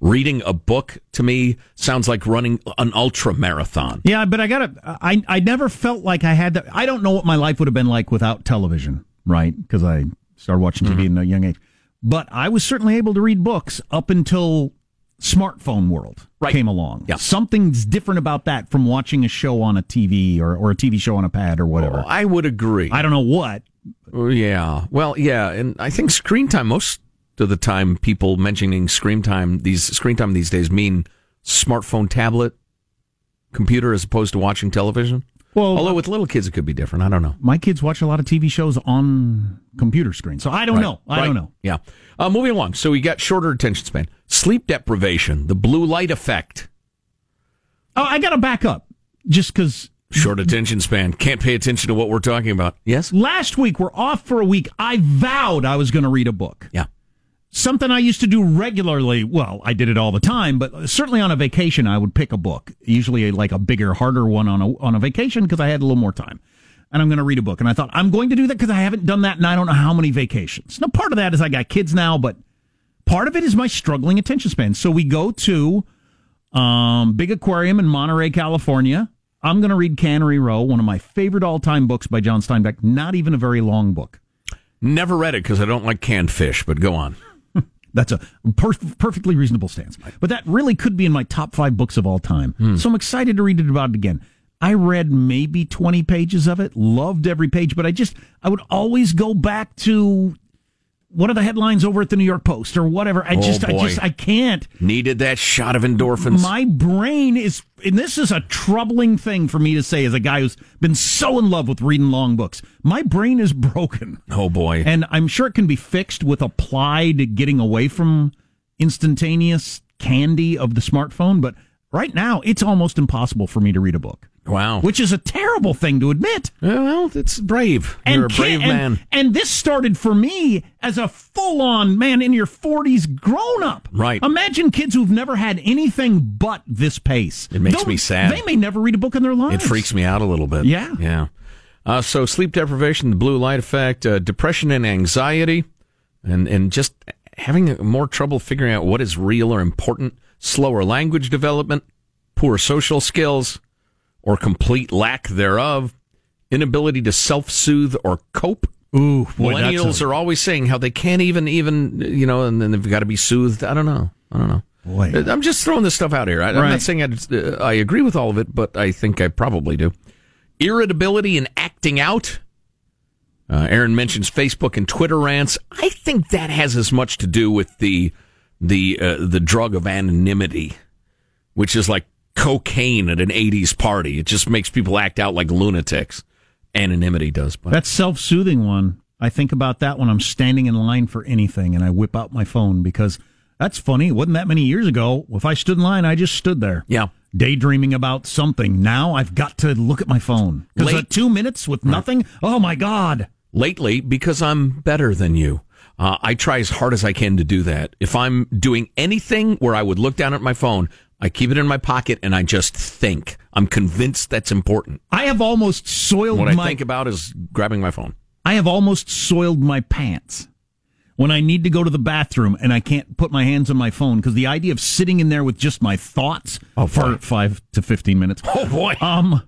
[0.00, 4.00] Reading a book to me sounds like running an ultra marathon.
[4.04, 4.72] Yeah, but I gotta.
[4.84, 6.54] I I never felt like I had.
[6.54, 9.60] To, I don't know what my life would have been like without television, right?
[9.60, 10.04] Because I
[10.36, 11.00] started watching TV Mm-hmm.
[11.06, 11.56] in a young age.
[12.00, 14.72] But I was certainly able to read books up until
[15.20, 16.52] smartphone world Right.
[16.52, 17.06] came along.
[17.08, 17.16] Yeah.
[17.16, 21.00] Something's different about that from watching a show on a TV or, or a TV
[21.00, 22.04] show on a pad or whatever.
[22.06, 22.88] Oh, I would agree.
[22.92, 23.64] I don't know what.
[24.14, 24.84] Yeah.
[24.92, 27.00] Well, yeah, and I think screen time most
[27.40, 31.04] of the time people mentioning screen time these screen time these days mean
[31.44, 32.54] smartphone, tablet,
[33.52, 35.24] computer as opposed to watching television.
[35.54, 37.02] Well, Although with little kids it could be different.
[37.02, 37.34] I don't know.
[37.40, 41.00] my kids watch a lot of TV shows on computer screens, so I don't know.
[41.08, 41.24] I Right.
[41.26, 41.52] don't know.
[41.62, 41.78] Yeah.
[42.18, 42.74] Uh, moving along.
[42.74, 46.68] So we got shorter attention span, sleep deprivation, the blue light effect,
[47.96, 48.86] Oh, I got to back up
[49.26, 52.76] just because short attention span, can't pay attention to what we're talking about.
[52.84, 53.12] Yes.
[53.12, 54.68] last week we're off for a week.
[54.78, 56.68] I vowed I was going to read a book.
[56.72, 56.84] Yeah.
[57.50, 59.24] Something I used to do regularly.
[59.24, 62.32] Well, I did it all the time, but certainly on a vacation, I would pick
[62.32, 65.68] a book, usually like a bigger, harder one on a on a vacation because I
[65.68, 66.40] had a little more time.
[66.90, 67.60] And I'm going to read a book.
[67.60, 69.54] And I thought I'm going to do that because I haven't done that, and I
[69.54, 70.80] don't know how many vacations.
[70.80, 72.36] Now, part of that is I got kids now, but
[73.04, 74.72] part of it is my struggling attention span.
[74.72, 75.84] So we go to
[76.52, 79.10] um, Big Aquarium in Monterey, California.
[79.42, 82.40] I'm going to read Cannery Row, one of my favorite all time books by John
[82.40, 82.82] Steinbeck.
[82.82, 84.20] Not even a very long book.
[84.80, 87.16] Never read it because I don't like canned fish, but go on.
[87.94, 88.18] That's a
[88.56, 89.98] per- perfectly reasonable stance.
[90.20, 92.54] But that really could be in my top five books of all time.
[92.58, 92.76] Hmm.
[92.76, 94.20] So I'm excited to read it about it again.
[94.60, 98.60] I read maybe 20 pages of it, loved every page, but I just, I would
[98.70, 100.34] always go back to
[101.10, 103.24] what are the headlines over at the New York Post or whatever.
[103.26, 104.68] I Oh, just, I just, I can't.
[104.80, 106.42] Needed that shot of endorphins.
[106.42, 110.20] My brain is, and this is a troubling thing for me to say as a
[110.20, 112.60] guy who's been so in love with reading long books.
[112.82, 114.20] My brain is broken.
[114.30, 114.82] oh boy.
[114.84, 118.32] And I'm sure it can be fixed with applied getting away from
[118.78, 121.40] instantaneous candy of the smartphone.
[121.40, 121.54] But
[121.92, 124.80] right now, it's almost impossible for me to read a book, wow.
[124.80, 126.50] which is a terrible thing to admit.
[126.60, 127.98] well, it's brave.
[128.06, 128.92] You're a brave can- man.
[129.12, 133.62] And, and this started for me as a full on man in your 40s grown
[133.62, 133.88] up.
[133.92, 134.22] Right.
[134.22, 137.48] Imagine kids who've never had anything but this pace.
[137.52, 138.32] It makes They'll- me sad.
[138.32, 139.64] They may never read a book in their lives.
[139.64, 140.64] It freaks me out a little bit.
[140.64, 140.94] Yeah.
[140.98, 141.26] Yeah.
[141.86, 145.64] Uh, so sleep deprivation, the blue light effect, uh, depression and anxiety,
[146.22, 146.92] and, and just
[147.38, 151.84] having more trouble figuring out what is real or important, slower language development,
[152.34, 153.60] poor social skills,
[154.28, 155.96] or complete lack thereof,
[156.50, 158.66] inability to self-soothe or cope.
[158.94, 162.60] Ooh, boy, Millennials a- are always saying how they can't even, even, you know, and
[162.60, 163.64] then they've got to be soothed.
[163.64, 164.10] I don't know.
[164.30, 164.62] I don't know.
[164.84, 165.12] Boy.
[165.26, 166.42] I'm just throwing this stuff out here.
[166.42, 166.68] I, I'm Right.
[166.70, 169.78] not saying I, uh, I agree with all of it, but I think I probably
[169.78, 169.92] do.
[170.60, 172.38] Irritability and acting out.
[173.48, 175.56] Uh, Aaron mentions Facebook and Twitter rants.
[175.72, 178.12] I think that has as much to do with the
[178.60, 180.74] the uh, the drug of anonymity,
[181.54, 182.04] which is like
[182.38, 184.18] cocaine at an '80s party.
[184.18, 186.22] It just makes people act out like lunatics.
[186.74, 190.74] Anonymity does, but That self soothing one, I think about that when I'm standing in
[190.74, 193.18] line for anything and I whip out my phone because
[193.58, 194.08] that's funny.
[194.08, 195.26] It wasn't that many years ago.
[195.30, 196.84] If I stood in line, I just stood there.
[196.86, 197.08] yeah.
[197.36, 198.80] Daydreaming about something.
[198.82, 200.66] Now I've got to look at my phone.
[200.74, 202.24] Because Late- two minutes with nothing?
[202.42, 203.28] Oh my God.
[203.52, 205.60] lately because I'm better than you.
[205.98, 207.96] Uh, I try as hard as I can to do that.
[208.00, 210.88] If I'm doing anything where I would look down at my phone,
[211.20, 213.36] I keep it in my pocket and I just think.
[213.52, 215.00] I'm convinced that's important.
[215.10, 218.14] I have almost soiled my What I think about is grabbing my phone.
[218.44, 220.46] I have almost soiled my pants
[221.16, 223.76] when I need to go to the bathroom and I can't put my hands on
[223.76, 227.12] my phone because the idea of sitting in there with just my thoughts Oh, for
[227.12, 227.16] boy.
[227.16, 228.40] five to fifteen minutes.
[228.46, 228.94] Oh boy.
[229.00, 229.42] Um,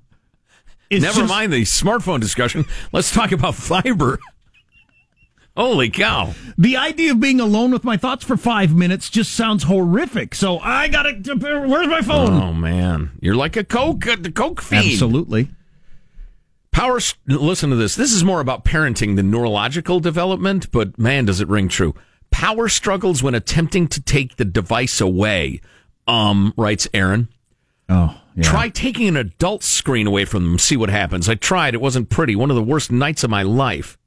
[0.90, 2.64] Never just- mind the smartphone discussion.
[2.92, 4.18] Let's talk about fiber.
[5.60, 6.32] Holy cow.
[6.56, 10.34] The idea of being alone with my thoughts for five minutes just sounds horrific.
[10.34, 11.12] So I gotta.
[11.12, 12.30] Where's my phone?
[12.30, 13.10] Oh man.
[13.20, 14.86] You're like a Coke, uh, the Coke fiend.
[14.86, 15.50] Absolutely.
[16.70, 16.98] Power.
[17.26, 17.94] Listen to this.
[17.94, 21.94] This is more about parenting than neurological development, but man, does it ring true.
[22.30, 25.60] Power struggles when attempting to take the device away.
[26.06, 27.28] Um, writes Aaron.
[27.90, 28.44] Oh, yeah.
[28.44, 30.58] Try taking an adult screen away from them.
[30.58, 31.28] See what happens.
[31.28, 31.74] I tried.
[31.74, 32.34] It wasn't pretty.
[32.34, 33.98] One of the worst nights of my life.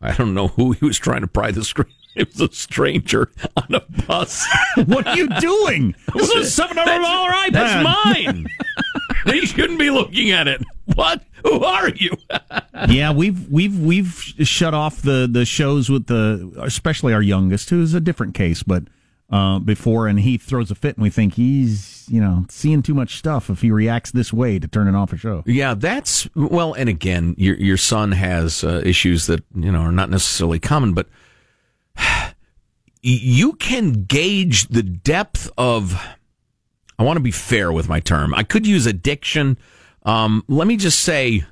[0.00, 1.88] I don't know who he was trying to pry the screen.
[2.16, 4.44] It was a stranger on a bus.
[4.86, 5.94] what are you doing?
[6.14, 7.52] This is a seven hundred dollar iPad.
[7.52, 8.46] That's mine.
[9.26, 10.60] you shouldn't be looking at it.
[10.96, 11.22] What?
[11.44, 12.10] Who are you?
[12.88, 17.94] yeah, we've we've we've shut off the the shows with the especially our youngest, who's
[17.94, 18.82] a different case, but
[19.30, 22.94] uh, before, and he throws a fit, and we think he's you know seeing too
[22.94, 25.42] much stuff if he reacts this way to turning off a show.
[25.46, 26.74] Yeah, that's well.
[26.74, 30.94] And again, your your son has uh, issues that you know are not necessarily common,
[30.94, 31.08] but
[33.02, 35.94] you can gauge the depth of.
[36.98, 38.34] I want to be fair with my term.
[38.34, 39.56] I could use addiction.
[40.02, 41.44] Um, let me just say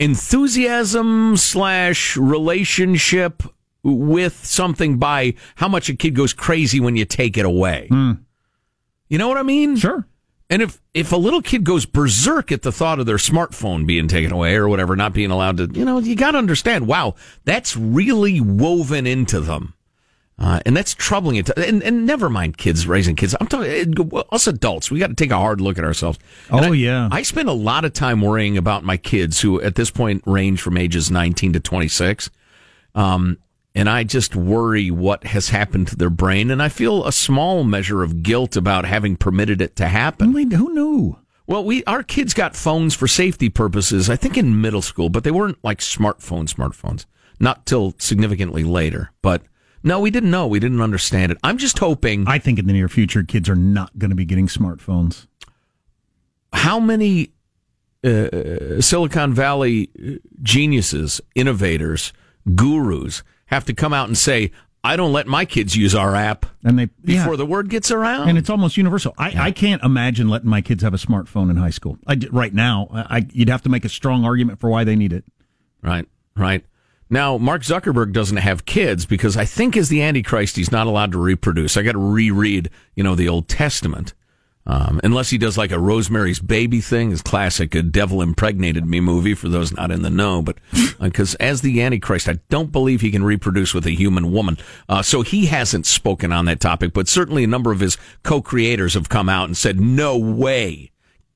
[0.00, 3.44] enthusiasm slash relationship
[3.82, 7.88] with something by how much a kid goes crazy when you take it away.
[7.90, 9.76] You know what I mean?
[9.76, 10.06] Sure.
[10.48, 14.06] And if if a little kid goes berserk at the thought of their smartphone being
[14.06, 16.86] taken away or whatever, not being allowed to, you know, you got to understand.
[16.86, 17.14] Wow,
[17.44, 19.72] that's really woven into them,
[20.38, 21.36] uh, and that's troubling.
[21.36, 23.34] It and, and never mind kids raising kids.
[23.40, 23.94] I'm talking
[24.30, 24.90] us adults.
[24.90, 26.18] We got to take a hard look at ourselves.
[26.50, 27.08] And Oh, I- yeah.
[27.10, 30.60] I spend a lot of time worrying about my kids, who at this point range
[30.60, 32.28] from ages 19 to 26.
[32.94, 33.38] Um,
[33.74, 37.64] and I just worry what has happened to their brain, and I feel a small
[37.64, 40.32] measure of guilt about having permitted it to happen.
[40.32, 41.18] Wait, Who knew?
[41.46, 44.08] Well, we our kids got phones for safety purposes.
[44.08, 47.06] I think in middle school, but they weren't like smartphone smartphones.
[47.40, 49.10] Not till significantly later.
[49.20, 49.42] But
[49.82, 50.46] no, we didn't know.
[50.46, 51.38] We didn't understand it.
[51.42, 52.28] I'm just hoping.
[52.28, 55.26] I think in the near future, kids are not going to be getting smartphones.
[56.52, 57.32] how many
[58.04, 62.12] uh, Silicon Valley geniuses, innovators,
[62.54, 63.22] gurus
[63.52, 64.50] have to come out and say,
[64.82, 67.36] "I don't let my kids use our app," And they before yeah.
[67.36, 68.28] the word gets around.
[68.28, 69.14] and it's almost universal.
[69.18, 71.98] I, I can't imagine letting my kids have a smartphone in high school.
[72.06, 74.96] I, right now, I, I- you'd have to make a strong argument for why they
[74.96, 75.24] need it.
[75.82, 76.64] Right, right.
[77.10, 81.12] Now, Mark Zuckerberg doesn't have kids because I think as the Antichrist, he's not allowed
[81.12, 81.76] to reproduce.
[81.76, 84.14] I got to reread, you know, the Old Testament.
[84.64, 89.00] Um, unless he does like a Rosemary's Baby thing, his classic a "Devil Impregnated Me"
[89.00, 90.40] movie for those not in the know.
[90.40, 90.58] But
[91.00, 94.58] because as the Antichrist, I don't believe he can reproduce with a human woman,
[94.88, 96.92] uh, so he hasn't spoken on that topic.
[96.92, 100.92] But certainly, a number of his co-creators have come out and said, "No way,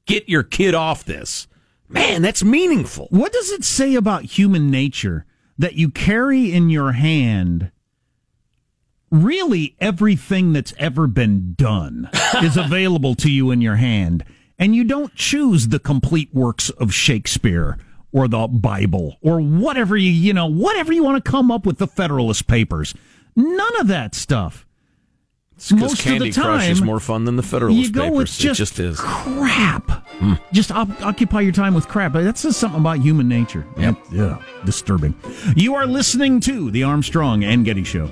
[0.06, 1.48] get your kid off this."
[1.88, 3.08] Man, that's meaningful.
[3.10, 5.24] What does it say about human nature
[5.58, 7.70] that you carry in your hand?
[9.22, 12.10] Really, everything that's ever been done
[12.42, 14.24] is available to you in your hand,
[14.58, 17.78] and you don't choose the complete works of Shakespeare
[18.12, 21.78] or the Bible or whatever you you know whatever you want to come up with
[21.78, 22.94] the Federalist Papers.
[23.34, 24.66] None of that stuff.
[25.72, 28.16] Most of Candy the Crush is more fun than the Federalist you go Papers.
[28.18, 29.00] with just, it just is.
[29.00, 29.90] crap.
[30.18, 30.34] Hmm.
[30.52, 32.12] Just op- occupy your time with crap.
[32.12, 33.66] That says something about human nature.
[33.78, 33.96] Yep.
[34.12, 35.14] Yeah, disturbing.
[35.56, 38.10] You are listening to the Armstrong and Getty Show.